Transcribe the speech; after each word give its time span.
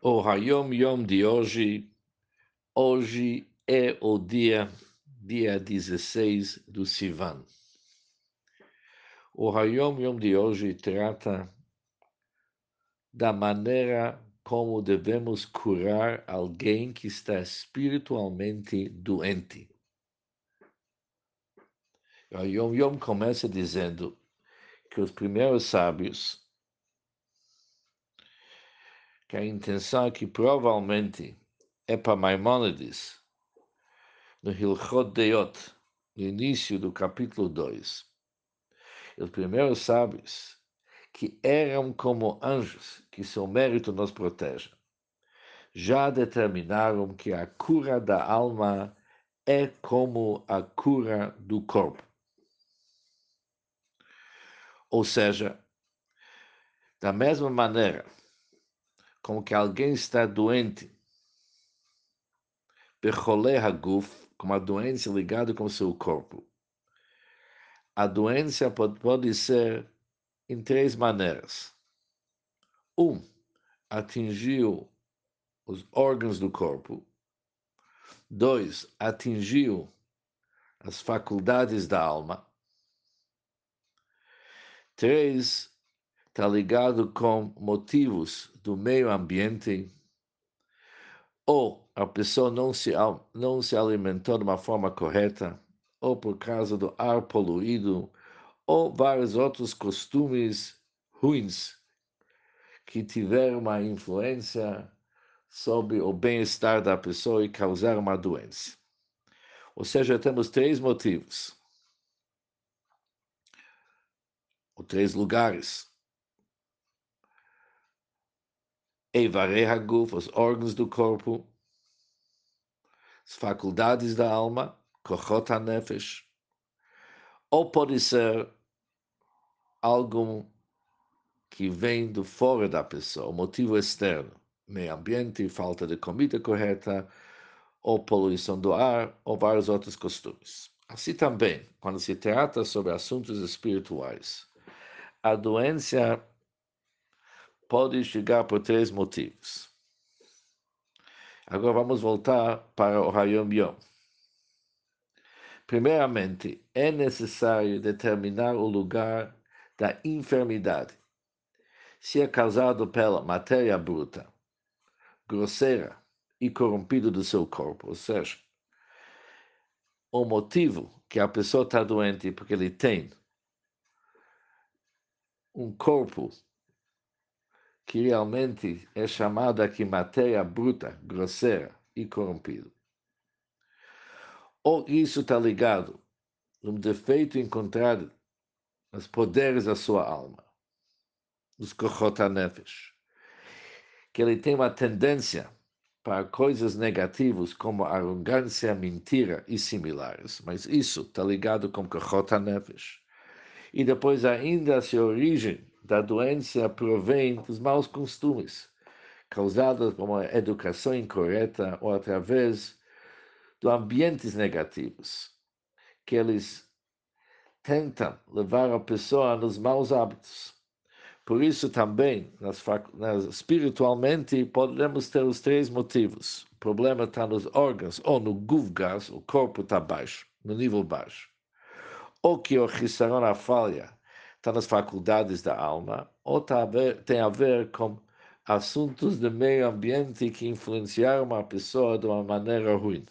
O 0.00 0.20
Hayom 0.20 0.72
Yom 0.72 1.02
de 1.02 1.24
hoje, 1.24 1.90
hoje 2.72 3.50
é 3.66 3.98
o 4.00 4.16
dia, 4.16 4.70
dia 5.04 5.58
16 5.58 6.62
do 6.68 6.86
Sivan. 6.86 7.44
O 9.34 9.50
Hayom 9.50 9.98
Yom 9.98 10.16
de 10.16 10.36
hoje 10.36 10.72
trata 10.72 11.52
da 13.12 13.32
maneira 13.32 14.24
como 14.44 14.80
devemos 14.80 15.44
curar 15.44 16.22
alguém 16.28 16.92
que 16.92 17.08
está 17.08 17.40
espiritualmente 17.40 18.88
doente. 18.90 19.68
O 22.30 22.44
Yom 22.44 22.72
Yom 22.72 22.98
começa 23.00 23.48
dizendo 23.48 24.16
que 24.92 25.00
os 25.00 25.10
primeiros 25.10 25.64
sábios 25.64 26.47
que 29.28 29.36
a 29.36 29.44
intenção 29.44 30.06
é 30.06 30.10
que 30.10 30.26
provavelmente 30.26 31.38
é 31.86 31.98
para 31.98 32.16
Maimonides, 32.16 33.20
no 34.42 34.50
Hilchot 34.50 35.10
Deot, 35.10 35.70
no 36.16 36.24
início 36.24 36.78
do 36.78 36.90
capítulo 36.90 37.46
2. 37.50 38.06
Os 39.18 39.30
primeiros 39.30 39.80
sábios, 39.80 40.58
que 41.12 41.38
eram 41.42 41.92
como 41.92 42.40
anjos, 42.42 43.02
que 43.10 43.22
seu 43.22 43.46
mérito 43.46 43.92
nos 43.92 44.10
protege, 44.10 44.70
já 45.74 46.08
determinaram 46.08 47.14
que 47.14 47.34
a 47.34 47.46
cura 47.46 48.00
da 48.00 48.24
alma 48.24 48.96
é 49.44 49.66
como 49.66 50.42
a 50.48 50.62
cura 50.62 51.36
do 51.38 51.60
corpo. 51.60 52.02
Ou 54.88 55.04
seja, 55.04 55.62
da 56.98 57.12
mesma 57.12 57.50
maneira 57.50 58.06
como 59.28 59.42
que 59.42 59.52
alguém 59.52 59.92
está 59.92 60.24
doente, 60.24 60.90
com 64.38 64.46
uma 64.46 64.58
doença 64.58 65.10
ligada 65.10 65.52
com 65.52 65.64
o 65.64 65.70
seu 65.70 65.94
corpo. 65.94 66.48
A 67.94 68.06
doença 68.06 68.70
pode, 68.70 68.98
pode 68.98 69.34
ser 69.34 69.86
em 70.48 70.62
três 70.62 70.96
maneiras. 70.96 71.74
Um, 72.96 73.22
atingiu 73.90 74.90
os 75.66 75.86
órgãos 75.92 76.38
do 76.38 76.50
corpo. 76.50 77.06
Dois, 78.30 78.86
atingiu 78.98 79.92
as 80.80 81.02
faculdades 81.02 81.86
da 81.86 82.00
alma. 82.00 82.50
Três, 84.96 85.70
está 86.38 86.46
ligado 86.46 87.10
com 87.10 87.52
motivos 87.58 88.48
do 88.62 88.76
meio 88.76 89.10
ambiente, 89.10 89.92
ou 91.44 91.90
a 91.96 92.06
pessoa 92.06 92.48
não 92.48 92.72
se, 92.72 92.92
não 93.34 93.60
se 93.60 93.76
alimentou 93.76 94.38
de 94.38 94.44
uma 94.44 94.56
forma 94.56 94.88
correta, 94.88 95.60
ou 96.00 96.16
por 96.16 96.38
causa 96.38 96.78
do 96.78 96.94
ar 96.96 97.22
poluído, 97.22 98.08
ou 98.64 98.94
vários 98.94 99.34
outros 99.34 99.74
costumes 99.74 100.80
ruins 101.10 101.76
que 102.86 103.02
tiveram 103.02 103.58
uma 103.58 103.82
influência 103.82 104.88
sobre 105.48 106.00
o 106.00 106.12
bem-estar 106.12 106.80
da 106.80 106.96
pessoa 106.96 107.44
e 107.44 107.48
causaram 107.48 107.98
uma 107.98 108.16
doença. 108.16 108.78
Ou 109.74 109.84
seja, 109.84 110.20
temos 110.20 110.48
três 110.48 110.78
motivos, 110.78 111.58
ou 114.76 114.84
três 114.84 115.14
lugares 115.14 115.88
Eivarei 119.18 119.64
Haguf, 119.64 120.14
os 120.14 120.28
órgãos 120.32 120.74
do 120.74 120.86
corpo, 120.86 121.44
as 123.26 123.34
faculdades 123.34 124.14
da 124.14 124.30
alma, 124.30 124.78
Kochot 125.02 125.52
HaNefesh, 125.52 126.24
ou 127.50 127.70
pode 127.70 127.98
ser 127.98 128.48
algo 129.82 130.48
que 131.50 131.68
vem 131.68 132.12
do 132.12 132.22
fora 132.22 132.68
da 132.68 132.84
pessoa, 132.84 133.32
motivo 133.32 133.76
externo, 133.76 134.30
meio 134.68 134.94
ambiente, 134.94 135.48
falta 135.48 135.84
de 135.86 135.96
comida 135.96 136.38
correta, 136.38 137.08
ou 137.82 137.98
poluição 137.98 138.60
do 138.60 138.72
ar, 138.72 139.18
ou 139.24 139.36
vários 139.36 139.68
outros 139.68 139.96
costumes. 139.96 140.70
Assim 140.88 141.14
também, 141.14 141.68
quando 141.80 141.98
se 141.98 142.14
trata 142.14 142.64
sobre 142.64 142.92
assuntos 142.92 143.38
espirituais, 143.40 144.46
a 145.22 145.34
doença 145.34 146.22
pode 147.68 148.02
chegar 148.02 148.44
por 148.44 148.60
três 148.60 148.90
motivos. 148.90 149.68
Agora 151.46 151.74
vamos 151.74 152.00
voltar 152.00 152.58
para 152.74 153.00
o 153.00 153.16
Hayom 153.16 153.52
Yom. 153.52 153.76
Primeiramente, 155.66 156.66
é 156.74 156.90
necessário 156.90 157.80
determinar 157.80 158.54
o 158.54 158.66
lugar 158.66 159.36
da 159.76 160.00
enfermidade. 160.02 160.98
Se 162.00 162.22
é 162.22 162.26
causado 162.26 162.86
pela 162.88 163.22
matéria 163.22 163.76
bruta, 163.76 164.32
grosseira 165.28 165.96
e 166.40 166.48
corrompida 166.48 167.10
do 167.10 167.22
seu 167.22 167.46
corpo, 167.46 167.88
ou 167.88 167.94
seja, 167.94 168.38
o 170.10 170.24
motivo 170.24 171.02
que 171.08 171.20
a 171.20 171.28
pessoa 171.28 171.64
está 171.64 171.84
doente 171.84 172.32
porque 172.32 172.54
ele 172.54 172.70
tem 172.70 173.10
um 175.54 175.74
corpo 175.74 176.30
que 177.88 178.02
realmente 178.02 178.86
é 178.94 179.06
chamada 179.06 179.64
aqui 179.64 179.82
matéria 179.82 180.44
bruta, 180.44 181.00
grosseira 181.02 181.74
e 181.96 182.04
corrompida. 182.04 182.70
Ou 184.62 184.84
isso 184.86 185.22
está 185.22 185.38
ligado 185.38 185.98
num 186.62 186.74
defeito 186.74 187.38
encontrado 187.38 188.12
nos 188.92 189.06
poderes 189.06 189.64
da 189.64 189.74
sua 189.74 190.06
alma, 190.06 190.44
nos 191.58 191.74
nefesh, 192.30 192.94
que 194.12 194.20
ele 194.20 194.36
tem 194.36 194.54
uma 194.54 194.68
tendência 194.68 195.50
para 196.02 196.24
coisas 196.24 196.76
negativas 196.76 197.54
como 197.54 197.84
arrogância, 197.84 198.74
mentira 198.74 199.42
e 199.48 199.58
similares, 199.58 200.42
mas 200.44 200.66
isso 200.66 201.00
está 201.00 201.24
ligado 201.24 201.70
com 201.70 201.88
nefesh. 202.38 203.00
E 203.72 203.82
depois 203.82 204.26
ainda 204.26 204.82
se 204.82 204.98
origem 204.98 205.67
da 205.88 206.02
doença 206.02 206.68
provém 206.68 207.36
dos 207.36 207.58
maus 207.58 207.86
costumes, 207.86 208.68
causados 209.30 209.94
por 209.94 210.04
uma 210.04 210.24
educação 210.26 210.94
incorreta 210.94 211.78
ou 211.80 211.94
através 211.94 212.78
de 213.58 213.68
ambientes 213.68 214.34
negativos, 214.34 215.30
que 216.04 216.14
eles 216.14 216.68
tentam 217.62 218.18
levar 218.30 218.70
a 218.70 218.78
pessoa 218.78 219.34
nos 219.34 219.56
maus 219.56 219.90
hábitos. 219.90 220.54
Por 221.24 221.42
isso 221.42 221.70
também, 221.70 222.34
nas, 222.38 222.62
nas, 222.92 223.24
espiritualmente, 223.24 224.44
podemos 224.44 225.08
ter 225.08 225.24
os 225.24 225.40
três 225.40 225.70
motivos. 225.70 226.46
O 226.52 226.56
problema 226.56 227.04
está 227.04 227.26
nos 227.26 227.46
órgãos, 227.54 227.98
ou 228.04 228.20
no 228.20 228.34
guvgas, 228.34 229.08
o 229.08 229.22
corpo 229.22 229.62
está 229.62 229.80
baixo, 229.80 230.26
no 230.44 230.54
nível 230.54 230.82
baixo. 230.84 231.30
Ou 232.22 232.38
que 232.38 232.58
o 232.58 232.68
chissaron, 232.68 233.24
a 233.24 233.34
falha, 233.34 233.97
está 234.38 234.52
nas 234.52 234.66
faculdades 234.66 235.42
da 235.42 235.56
alma, 235.56 236.10
ou 236.24 236.40
tá 236.40 236.62
a 236.62 236.66
ver, 236.66 237.04
tem 237.04 237.20
a 237.20 237.28
ver 237.28 237.70
com 237.72 237.98
assuntos 238.46 239.18
de 239.18 239.30
meio 239.30 239.66
ambiente 239.68 240.30
que 240.30 240.48
influenciaram 240.48 241.24
uma 241.24 241.44
pessoa 241.44 241.98
de 241.98 242.06
uma 242.06 242.24
maneira 242.24 242.74
ruim. 242.76 243.04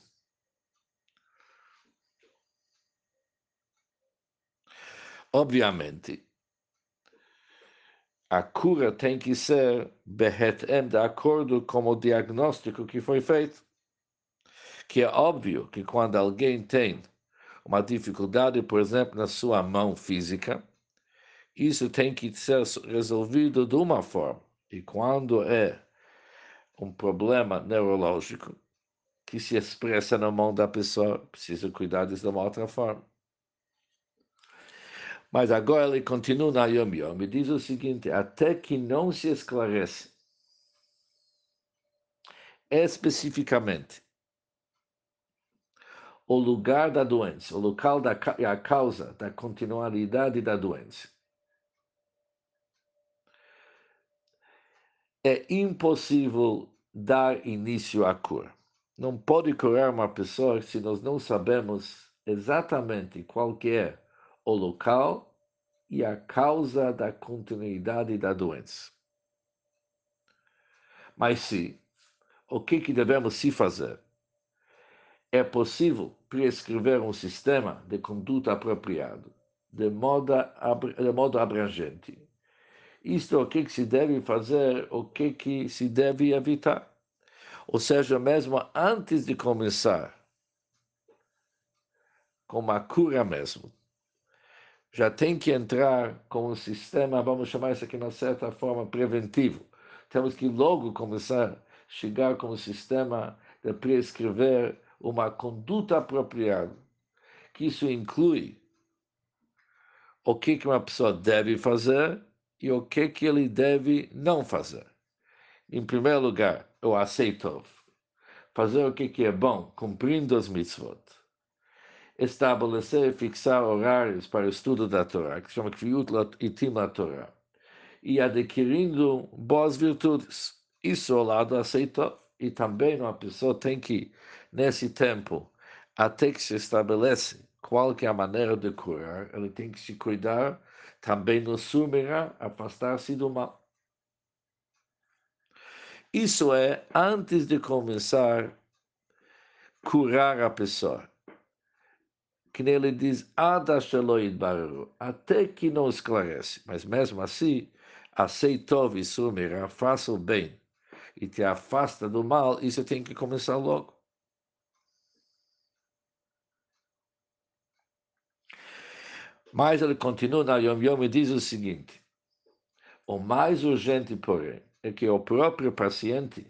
Obviamente, 5.32 6.28
a 8.30 8.42
cura 8.44 8.92
tem 8.92 9.20
que 9.20 9.36
ser 9.36 9.92
behetem 10.06 10.88
de 10.88 10.98
acordo 10.98 11.62
com 11.62 11.86
o 11.86 11.96
diagnóstico 11.96 12.86
que 12.86 13.02
foi 13.02 13.22
feito. 13.22 13.66
Que 14.88 15.04
é 15.04 15.08
óbvio 15.08 15.68
que 15.70 15.84
quando 15.84 16.16
alguém 16.16 16.64
tem 16.66 17.02
uma 17.66 17.82
dificuldade, 17.82 18.62
por 18.64 18.80
exemplo, 18.80 19.18
na 19.18 19.28
sua 19.28 19.62
mão 19.64 19.96
física, 19.96 20.64
isso 21.58 21.90
tem 21.90 22.14
que 22.14 22.32
ser 22.36 22.62
resolvido 22.86 23.66
de 23.66 23.76
uma 23.76 24.04
forma. 24.04 24.42
E 24.72 24.82
quando 24.82 25.42
é 25.44 25.84
um 26.80 26.92
problema 26.92 27.60
neurológico 27.60 28.56
que 29.26 29.40
se 29.40 29.58
expressa 29.58 30.18
na 30.18 30.32
mão 30.32 30.54
da 30.54 30.68
pessoa, 30.68 31.20
precisa 31.20 31.70
cuidar 31.72 32.06
disso 32.06 32.22
de 32.22 32.28
uma 32.28 32.44
outra 32.44 32.68
forma. 32.68 33.04
Mas 35.32 35.52
agora 35.52 35.88
ele 35.88 36.02
continua 36.02 36.52
na 36.52 36.66
Yom 36.68 36.94
Yom 36.94 37.22
e 37.22 37.28
diz 37.28 37.50
o 37.50 37.60
seguinte: 37.60 38.10
até 38.12 38.54
que 38.54 38.78
não 38.78 39.12
se 39.12 39.28
esclarece 39.30 40.12
especificamente 42.70 44.04
o 46.28 46.38
lugar 46.38 46.92
da 46.92 47.04
doença, 47.04 47.56
o 47.56 47.60
local 47.60 48.02
da 48.02 48.12
a 48.12 48.58
causa 48.58 49.14
da 49.14 49.32
continuidade 49.32 50.42
da 50.42 50.56
doença. 50.56 51.17
É 55.28 55.46
impossível 55.50 56.70
dar 56.94 57.46
início 57.46 58.06
à 58.06 58.16
cura. 58.16 58.54
Não 58.98 59.18
pode 59.18 59.54
curar 59.54 59.90
uma 59.90 60.08
pessoa 60.08 60.62
se 60.62 60.80
nós 60.80 61.02
não 61.02 61.20
sabemos 61.20 62.10
exatamente 62.26 63.24
qual 63.24 63.58
que 63.58 63.72
é 63.72 64.00
o 64.46 64.54
local 64.54 65.38
e 65.90 66.04
a 66.04 66.16
causa 66.16 66.94
da 66.94 67.12
continuidade 67.12 68.18
da 68.18 68.32
doença. 68.32 68.90
Mas 71.16 71.40
sim, 71.40 71.78
o 72.50 72.62
que, 72.62 72.80
que 72.80 72.94
devemos 72.94 73.36
se 73.36 73.52
fazer? 73.52 74.00
É 75.30 75.44
possível 75.44 76.16
prescrever 76.30 77.02
um 77.02 77.12
sistema 77.12 77.84
de 77.86 77.98
conduta 77.98 78.54
apropriado, 78.54 79.34
de 79.74 79.90
modo, 79.90 80.34
de 80.98 81.12
modo 81.12 81.38
abrangente. 81.38 82.27
Isto 83.08 83.36
é 83.36 83.38
o 83.42 83.48
que, 83.48 83.64
que 83.64 83.72
se 83.72 83.86
deve 83.86 84.20
fazer, 84.20 84.86
o 84.92 85.06
que, 85.06 85.32
que 85.32 85.70
se 85.70 85.88
deve 85.88 86.34
evitar. 86.34 86.92
Ou 87.66 87.80
seja, 87.80 88.20
mesmo 88.20 88.62
antes 88.76 89.26
de 89.26 89.34
começar 89.34 90.14
com 92.46 92.60
uma 92.60 92.82
cura 92.82 93.24
mesmo, 93.24 93.72
já 94.92 95.10
tem 95.10 95.40
que 95.40 95.52
entrar 95.52 96.20
com 96.28 96.48
um 96.48 96.56
sistema, 96.56 97.24
vamos 97.24 97.48
chamar 97.48 97.72
isso 97.72 97.86
aqui 97.86 97.98
de 97.98 98.04
uma 98.04 98.12
certa 98.12 98.52
forma, 98.52 98.86
preventivo. 98.86 99.66
Temos 100.10 100.36
que 100.36 100.50
logo 100.50 100.92
começar 100.92 101.52
a 101.52 101.58
chegar 101.88 102.36
com 102.36 102.50
um 102.50 102.58
sistema 102.58 103.40
de 103.64 103.74
prescrever 103.74 104.82
uma 105.00 105.32
conduta 105.32 106.00
apropriada, 106.00 106.76
que 107.54 107.68
isso 107.68 107.90
inclui 107.90 108.62
o 110.26 110.36
que 110.36 110.60
uma 110.66 110.82
pessoa 110.82 111.14
deve 111.14 111.58
fazer 111.58 112.27
e 112.62 112.72
o 112.72 112.82
que, 112.82 113.10
que 113.10 113.26
ele 113.26 113.48
deve 113.48 114.10
não 114.14 114.44
fazer. 114.44 114.86
Em 115.72 115.86
primeiro 115.86 116.20
lugar, 116.22 116.68
o 116.82 116.96
aceito 116.96 117.64
fazer 118.54 118.86
o 118.86 118.94
que, 118.94 119.08
que 119.10 119.26
é 119.26 119.32
bom, 119.32 119.72
cumprindo 119.76 120.36
as 120.36 120.48
mitzvot. 120.48 121.00
Estabelecer 122.18 123.10
e 123.10 123.14
fixar 123.14 123.64
horários 123.64 124.26
para 124.26 124.48
o 124.48 124.50
estudo 124.50 124.88
da 124.88 125.06
Torá, 125.06 125.40
que 125.42 125.50
se 125.50 125.56
chama 125.56 125.70
Kviut 125.70 126.12
Itim 126.40 126.74
Torá, 126.94 127.32
e 128.02 128.20
adquirindo 128.20 129.30
boas 129.34 129.78
virtudes. 129.78 130.56
Isso 130.84 131.16
ao 131.16 131.24
lado 131.24 131.56
aceitou. 131.56 132.20
E 132.40 132.52
também 132.52 133.00
uma 133.00 133.14
pessoa 133.14 133.54
tem 133.60 133.80
que 133.80 134.12
nesse 134.52 134.90
tempo, 134.90 135.52
até 135.96 136.32
que 136.32 136.42
se 136.42 136.56
estabelece 136.56 137.47
qual 137.68 137.94
que 137.94 138.06
é 138.06 138.10
a 138.10 138.14
maneira 138.14 138.56
de 138.56 138.72
curar, 138.72 139.30
ele 139.36 139.50
tem 139.50 139.70
que 139.72 139.80
se 139.80 139.96
cuidar 139.96 140.62
também 141.02 141.42
no 141.42 141.58
sumirá, 141.58 142.34
afastar-se 142.40 143.14
do 143.16 143.30
mal. 143.30 143.62
Isso 146.14 146.54
é 146.54 146.88
antes 146.96 147.46
de 147.46 147.60
começar 147.60 148.58
curar 149.84 150.42
a 150.42 150.50
pessoa. 150.50 151.10
Que 152.54 152.64
ele 152.64 152.92
diz, 152.92 153.32
até 155.00 155.48
que 155.48 155.70
não 155.70 155.90
esclarece. 155.90 156.62
Mas 156.66 156.86
mesmo 156.86 157.22
assim, 157.22 157.70
aceitou 158.14 158.98
e 158.98 159.04
sumirá, 159.04 159.68
faça 159.68 160.12
o 160.14 160.18
bem 160.18 160.58
e 161.18 161.28
te 161.28 161.44
afasta 161.44 162.08
do 162.08 162.24
mal, 162.24 162.62
isso 162.64 162.84
tem 162.86 163.04
que 163.04 163.14
começar 163.14 163.58
logo. 163.58 163.97
Mas 169.58 169.82
ele 169.82 169.96
continua 169.96 170.44
na 170.44 170.58
Yom 170.58 170.84
Yom 170.84 171.04
e 171.04 171.10
diz 171.10 171.32
o 171.32 171.42
seguinte: 171.42 172.00
o 173.08 173.18
mais 173.18 173.64
urgente, 173.64 174.16
porém, 174.16 174.62
é 174.84 174.92
que 174.92 175.10
o 175.10 175.20
próprio 175.20 175.72
paciente 175.72 176.46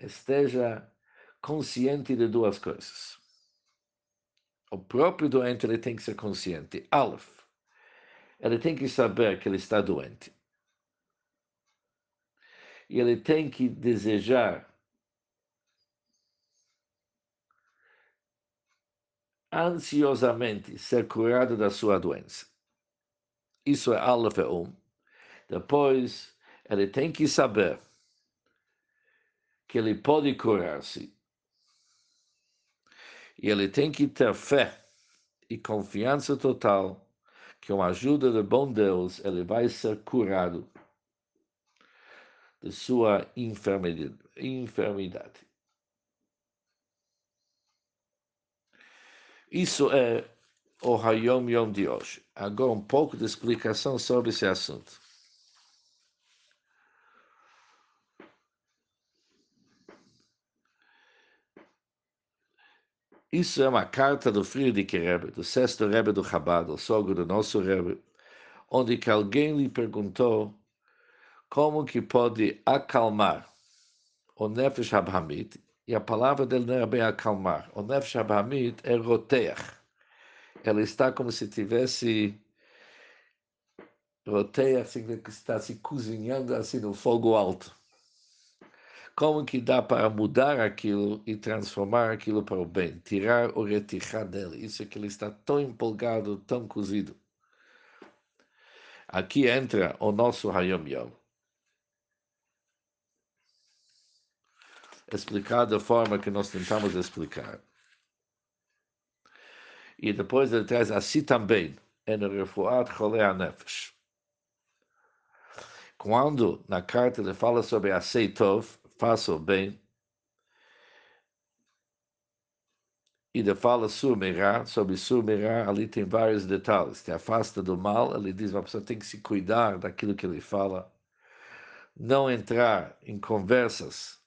esteja 0.00 0.84
consciente 1.40 2.16
de 2.16 2.26
duas 2.26 2.58
coisas. 2.58 3.16
O 4.68 4.78
próprio 4.78 5.28
doente 5.28 5.64
ele 5.64 5.78
tem 5.78 5.94
que 5.94 6.02
ser 6.02 6.16
consciente. 6.16 6.84
Aleph, 6.90 7.30
ele 8.40 8.58
tem 8.58 8.74
que 8.74 8.88
saber 8.88 9.38
que 9.38 9.48
ele 9.48 9.56
está 9.56 9.80
doente. 9.80 10.34
E 12.88 12.98
ele 12.98 13.16
tem 13.16 13.48
que 13.48 13.68
desejar 13.68 14.69
ansiosamente 19.52 20.78
ser 20.78 21.08
curado 21.08 21.56
da 21.56 21.70
sua 21.70 21.98
doença. 21.98 22.46
Isso 23.64 23.92
é 23.92 23.98
Aleph 23.98 24.38
e 24.38 24.44
Um. 24.44 24.72
Depois, 25.48 26.34
ele 26.68 26.86
tem 26.86 27.10
que 27.10 27.26
saber 27.26 27.78
que 29.66 29.78
ele 29.78 29.94
pode 29.94 30.34
curar-se. 30.34 31.12
E 33.38 33.48
ele 33.48 33.68
tem 33.68 33.90
que 33.90 34.06
ter 34.06 34.34
fé 34.34 34.84
e 35.48 35.58
confiança 35.58 36.36
total 36.36 37.06
que 37.60 37.72
com 37.72 37.82
a 37.82 37.88
ajuda 37.88 38.30
do 38.30 38.42
bom 38.42 38.72
Deus 38.72 39.22
ele 39.24 39.44
vai 39.44 39.68
ser 39.68 40.02
curado 40.02 40.68
de 42.62 42.72
sua 42.72 43.26
enfermidade. 43.36 45.49
Isso 49.50 49.90
é 49.90 50.24
o 50.80 50.96
Hayom 50.96 51.50
Yom 51.50 51.72
de 51.72 51.88
hoje. 51.88 52.22
Agora 52.36 52.70
um 52.70 52.80
pouco 52.80 53.16
de 53.16 53.24
explicação 53.24 53.98
sobre 53.98 54.30
esse 54.30 54.46
assunto. 54.46 55.00
Isso 63.32 63.62
é 63.62 63.68
uma 63.68 63.84
carta 63.84 64.30
do 64.30 64.44
Friedrich 64.44 64.96
Rebbe, 64.96 65.30
do 65.32 65.42
sexto 65.44 65.86
Rebbe 65.86 66.12
do 66.12 66.24
Chabad, 66.24 66.70
o 66.70 66.76
sogro 66.76 67.14
do 67.14 67.26
nosso 67.26 67.60
Rebbe, 67.60 68.00
onde 68.68 68.96
que 68.98 69.10
alguém 69.10 69.56
lhe 69.56 69.68
perguntou 69.68 70.54
como 71.48 71.84
que 71.84 72.00
pode 72.00 72.60
acalmar 72.64 73.48
o 74.36 74.48
Nefesh 74.48 74.94
Abhamit 74.94 75.60
e 75.90 75.94
a 75.96 76.00
palavra 76.00 76.46
dele 76.46 76.66
não 76.66 76.74
é 76.74 76.86
bem 76.86 77.00
acalmar. 77.00 77.68
O 77.74 77.82
Nefesh 77.82 78.14
Abhamid 78.14 78.76
é 78.84 78.94
roteach. 78.94 79.60
Ela 80.62 80.82
está 80.82 81.10
como 81.10 81.32
se 81.32 81.48
tivesse 81.48 82.40
roteia 84.24 84.84
significa 84.84 85.24
que 85.24 85.30
está 85.30 85.58
se 85.58 85.74
cozinhando 85.80 86.54
assim 86.54 86.78
no 86.78 86.94
fogo 86.94 87.34
alto. 87.34 87.74
Como 89.16 89.44
que 89.44 89.60
dá 89.60 89.82
para 89.82 90.08
mudar 90.08 90.60
aquilo 90.60 91.20
e 91.26 91.34
transformar 91.34 92.12
aquilo 92.12 92.44
para 92.44 92.60
o 92.60 92.64
bem? 92.64 93.00
Tirar 93.00 93.50
o 93.58 93.64
retirar 93.64 94.24
dele. 94.24 94.64
Isso 94.64 94.84
é 94.84 94.86
que 94.86 94.96
ele 94.96 95.08
está 95.08 95.28
tão 95.28 95.58
empolgado, 95.58 96.36
tão 96.46 96.68
cozido. 96.68 97.16
Aqui 99.08 99.48
entra 99.48 99.96
o 99.98 100.12
nosso 100.12 100.52
Hayom 100.52 100.86
Yom. 100.86 101.19
Explicar 105.16 105.64
da 105.64 105.80
forma 105.80 106.18
que 106.18 106.30
nós 106.30 106.50
tentamos 106.50 106.94
explicar. 106.94 107.60
E 109.98 110.12
depois 110.12 110.52
ele 110.52 110.64
traz 110.64 110.90
assim 110.90 111.22
também, 111.22 111.76
em 112.06 112.16
Refuat 112.16 112.90
Cholea 112.92 113.34
Nefesh. 113.34 113.94
Quando 115.98 116.64
na 116.68 116.80
carta 116.80 117.20
ele 117.20 117.34
fala 117.34 117.62
sobre 117.62 117.92
aceitov, 117.92 118.66
faça 118.98 119.32
o 119.32 119.38
bem, 119.38 119.78
e 123.34 123.40
ele 123.40 123.54
fala 123.54 123.88
sumirá, 123.88 124.64
sobre 124.66 124.96
sumirá, 124.96 125.68
ali 125.68 125.86
tem 125.86 126.04
vários 126.04 126.46
detalhes. 126.46 127.02
Te 127.02 127.12
afasta 127.12 127.62
do 127.62 127.76
mal, 127.76 128.16
ele 128.16 128.32
diz 128.32 128.50
que 128.50 128.56
a 128.56 128.62
pessoa 128.62 128.82
tem 128.82 128.98
que 128.98 129.06
se 129.06 129.20
cuidar 129.20 129.78
daquilo 129.78 130.14
que 130.14 130.26
ele 130.26 130.40
fala, 130.40 130.92
não 131.96 132.30
entrar 132.30 132.98
em 133.02 133.18
conversas 133.20 134.19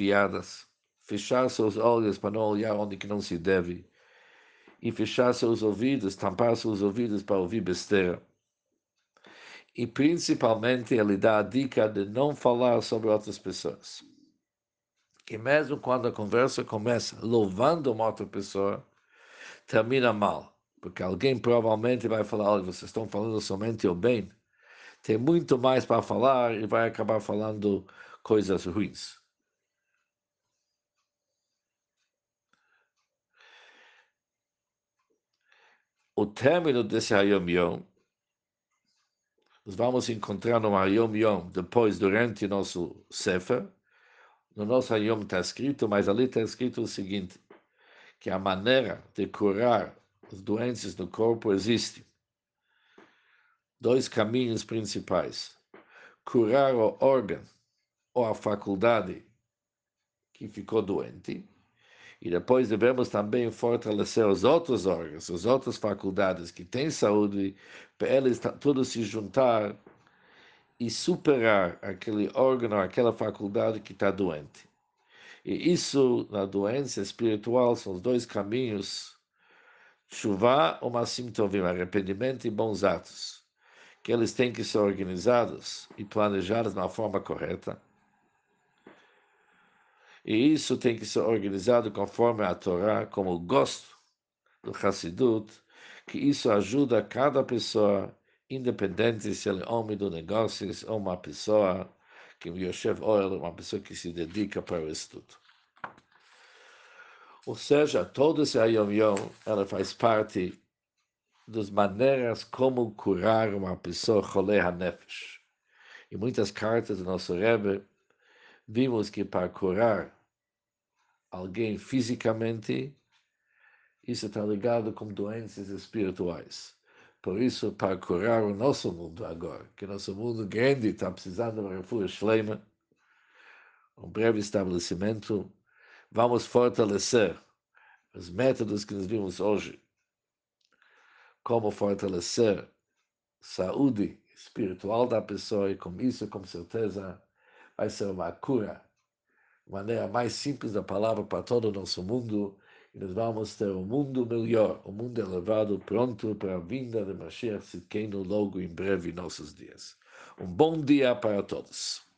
fiadas, 0.00 0.66
fechar 1.02 1.50
seus 1.50 1.76
olhos 1.76 2.16
para 2.16 2.30
não 2.30 2.40
olhar 2.40 2.74
onde 2.74 2.96
que 2.96 3.06
não 3.06 3.20
se 3.20 3.36
deve, 3.36 3.86
e 4.80 4.90
fechar 4.90 5.34
seus 5.34 5.62
ouvidos, 5.62 6.16
tampar 6.16 6.56
seus 6.56 6.80
ouvidos 6.80 7.22
para 7.22 7.36
ouvir 7.36 7.60
besteira. 7.60 8.22
E 9.76 9.86
principalmente 9.86 10.94
ele 10.94 11.18
dá 11.18 11.40
a 11.40 11.42
dica 11.42 11.86
de 11.86 12.06
não 12.06 12.34
falar 12.34 12.80
sobre 12.80 13.10
outras 13.10 13.38
pessoas. 13.38 14.02
Que 15.26 15.36
mesmo 15.36 15.78
quando 15.78 16.08
a 16.08 16.12
conversa 16.12 16.64
começa 16.64 17.18
louvando 17.20 17.92
uma 17.92 18.06
outra 18.06 18.24
pessoa, 18.24 18.82
termina 19.66 20.14
mal. 20.14 20.58
Porque 20.80 21.02
alguém 21.02 21.38
provavelmente 21.38 22.08
vai 22.08 22.24
falar, 22.24 22.52
olha, 22.52 22.62
vocês 22.62 22.88
estão 22.88 23.06
falando 23.06 23.38
somente 23.38 23.86
o 23.86 23.94
bem. 23.94 24.32
Tem 25.02 25.18
muito 25.18 25.58
mais 25.58 25.84
para 25.84 26.00
falar 26.00 26.54
e 26.54 26.66
vai 26.66 26.88
acabar 26.88 27.20
falando 27.20 27.86
coisas 28.22 28.64
ruins. 28.64 29.19
O 36.20 36.26
término 36.26 36.84
desse 36.84 37.14
Hayom 37.14 37.48
Yom, 37.48 37.82
nós 39.64 39.74
vamos 39.74 40.10
encontrar 40.10 40.60
no 40.60 40.76
Hayom 40.76 41.16
Yom, 41.16 41.50
depois, 41.50 41.98
durante 41.98 42.46
nosso 42.46 43.02
Sefer, 43.08 43.66
no 44.54 44.66
nosso 44.66 44.92
Ayom 44.92 45.22
está 45.22 45.40
escrito, 45.40 45.88
mas 45.88 46.10
ali 46.10 46.24
está 46.24 46.42
escrito 46.42 46.82
o 46.82 46.86
seguinte, 46.86 47.40
que 48.18 48.28
a 48.28 48.38
maneira 48.38 49.02
de 49.14 49.26
curar 49.28 49.98
as 50.30 50.42
doenças 50.42 50.94
no 50.94 51.08
corpo 51.08 51.54
existe. 51.54 52.06
Dois 53.80 54.06
caminhos 54.06 54.62
principais. 54.62 55.56
Curar 56.22 56.74
o 56.74 56.98
órgão 57.00 57.42
ou 58.12 58.26
a 58.26 58.34
faculdade 58.34 59.24
que 60.34 60.48
ficou 60.48 60.82
doente, 60.82 61.48
e 62.20 62.28
depois 62.30 62.68
devemos 62.68 63.08
também 63.08 63.50
fortalecer 63.50 64.26
os 64.26 64.44
outros 64.44 64.84
órgãos, 64.86 65.30
as 65.30 65.46
outras 65.46 65.76
faculdades 65.78 66.50
que 66.50 66.64
têm 66.64 66.90
saúde, 66.90 67.56
para 67.96 68.08
eles 68.08 68.40
tudo 68.60 68.84
se 68.84 69.02
juntar 69.02 69.74
e 70.78 70.90
superar 70.90 71.78
aquele 71.82 72.30
órgão, 72.34 72.78
aquela 72.78 73.12
faculdade 73.12 73.80
que 73.80 73.92
está 73.92 74.10
doente. 74.10 74.68
E 75.44 75.72
isso, 75.72 76.28
na 76.30 76.44
doença 76.44 77.00
espiritual, 77.00 77.74
são 77.74 77.94
os 77.94 78.00
dois 78.00 78.26
caminhos, 78.26 79.16
chuva 80.08 80.78
ou 80.82 80.90
massim 80.90 81.30
tovim, 81.30 81.60
arrependimento 81.60 82.46
e 82.46 82.50
bons 82.50 82.84
atos, 82.84 83.42
que 84.02 84.12
eles 84.12 84.32
têm 84.34 84.52
que 84.52 84.64
ser 84.64 84.78
organizados 84.78 85.88
e 85.96 86.04
planejados 86.04 86.74
de 86.74 86.78
uma 86.78 86.90
forma 86.90 87.20
correta 87.20 87.80
e 90.24 90.52
isso 90.52 90.76
tem 90.76 90.96
que 90.96 91.06
ser 91.06 91.20
organizado 91.20 91.90
conforme 91.90 92.44
a 92.44 92.54
Torá, 92.54 93.06
como 93.06 93.38
gosto 93.38 93.96
do 94.62 94.72
Hassidut, 94.72 95.50
que 96.06 96.18
isso 96.18 96.50
ajuda 96.50 97.02
cada 97.02 97.42
pessoa, 97.42 98.14
independente 98.48 99.34
se 99.34 99.48
ele 99.48 99.62
é 99.62 99.68
homem 99.68 99.96
do 99.96 100.10
negócios 100.10 100.82
ou 100.84 100.98
uma 100.98 101.16
pessoa 101.16 101.90
que 102.38 102.48
Yoshev 102.48 103.02
Oil, 103.02 103.38
uma 103.38 103.52
pessoa 103.52 103.80
que 103.80 103.94
se 103.94 104.12
dedica 104.12 104.62
para 104.62 104.80
o 104.80 104.88
estudo. 104.88 105.34
Ou 107.46 107.54
seja, 107.54 108.04
todo 108.04 108.42
esse 108.42 108.58
Ayom 108.58 108.90
Yom, 108.90 109.16
ela 109.46 109.66
faz 109.66 109.92
parte 109.92 110.58
das 111.46 111.70
maneiras 111.70 112.44
como 112.44 112.94
curar 112.94 113.54
uma 113.54 113.76
pessoa 113.76 114.22
Cholei 114.22 114.60
HaNefesh. 114.60 115.40
Em 116.12 116.16
muitas 116.16 116.50
cartas 116.50 116.98
do 116.98 117.04
nosso 117.04 117.34
Rebbe, 117.34 117.84
vimos 118.70 119.10
que 119.10 119.24
para 119.24 119.48
curar 119.48 120.16
alguém 121.28 121.76
fisicamente, 121.76 122.96
isso 124.06 124.26
está 124.26 124.44
ligado 124.44 124.92
com 124.92 125.08
doenças 125.08 125.68
espirituais. 125.68 126.76
Por 127.20 127.42
isso, 127.42 127.72
para 127.72 127.96
curar 127.96 128.44
o 128.44 128.54
nosso 128.54 128.92
mundo 128.92 129.26
agora, 129.26 129.68
que 129.76 129.86
nosso 129.86 130.14
mundo 130.14 130.46
grande 130.46 130.88
está 130.88 131.10
precisando 131.10 131.56
de 131.56 131.60
uma 131.60 131.76
refúgio 131.76 132.08
Shleima, 132.08 132.64
um 133.98 134.08
breve 134.08 134.38
estabelecimento, 134.38 135.52
vamos 136.10 136.46
fortalecer 136.46 137.36
os 138.14 138.30
métodos 138.30 138.84
que 138.84 138.94
nós 138.94 139.06
vimos 139.06 139.40
hoje, 139.40 139.82
como 141.42 141.72
fortalecer 141.72 142.68
saúde 143.40 144.16
espiritual 144.32 145.08
da 145.08 145.20
pessoa, 145.20 145.72
e 145.72 145.76
com 145.76 146.00
isso, 146.00 146.28
com 146.28 146.44
certeza, 146.44 147.20
vai 147.80 147.88
ser 147.88 148.04
uma 148.04 148.30
cura, 148.30 148.84
maneira 149.66 150.06
mais 150.06 150.34
simples 150.34 150.74
da 150.74 150.82
palavra 150.82 151.24
para 151.24 151.42
todo 151.42 151.70
o 151.70 151.72
nosso 151.72 152.02
mundo, 152.02 152.58
e 152.94 152.98
nós 152.98 153.14
vamos 153.14 153.56
ter 153.56 153.70
um 153.70 153.82
mundo 153.82 154.26
melhor, 154.26 154.82
um 154.84 154.92
mundo 154.92 155.18
elevado, 155.18 155.78
pronto 155.78 156.34
para 156.34 156.56
a 156.56 156.60
vinda 156.60 157.02
de 157.06 157.14
Mashiach 157.14 157.64
Sidkenu 157.64 158.22
logo 158.22 158.60
em 158.60 158.68
breve 158.68 159.12
nossos 159.12 159.54
dias. 159.54 159.96
Um 160.38 160.46
bom 160.46 160.78
dia 160.78 161.16
para 161.16 161.42
todos. 161.42 162.09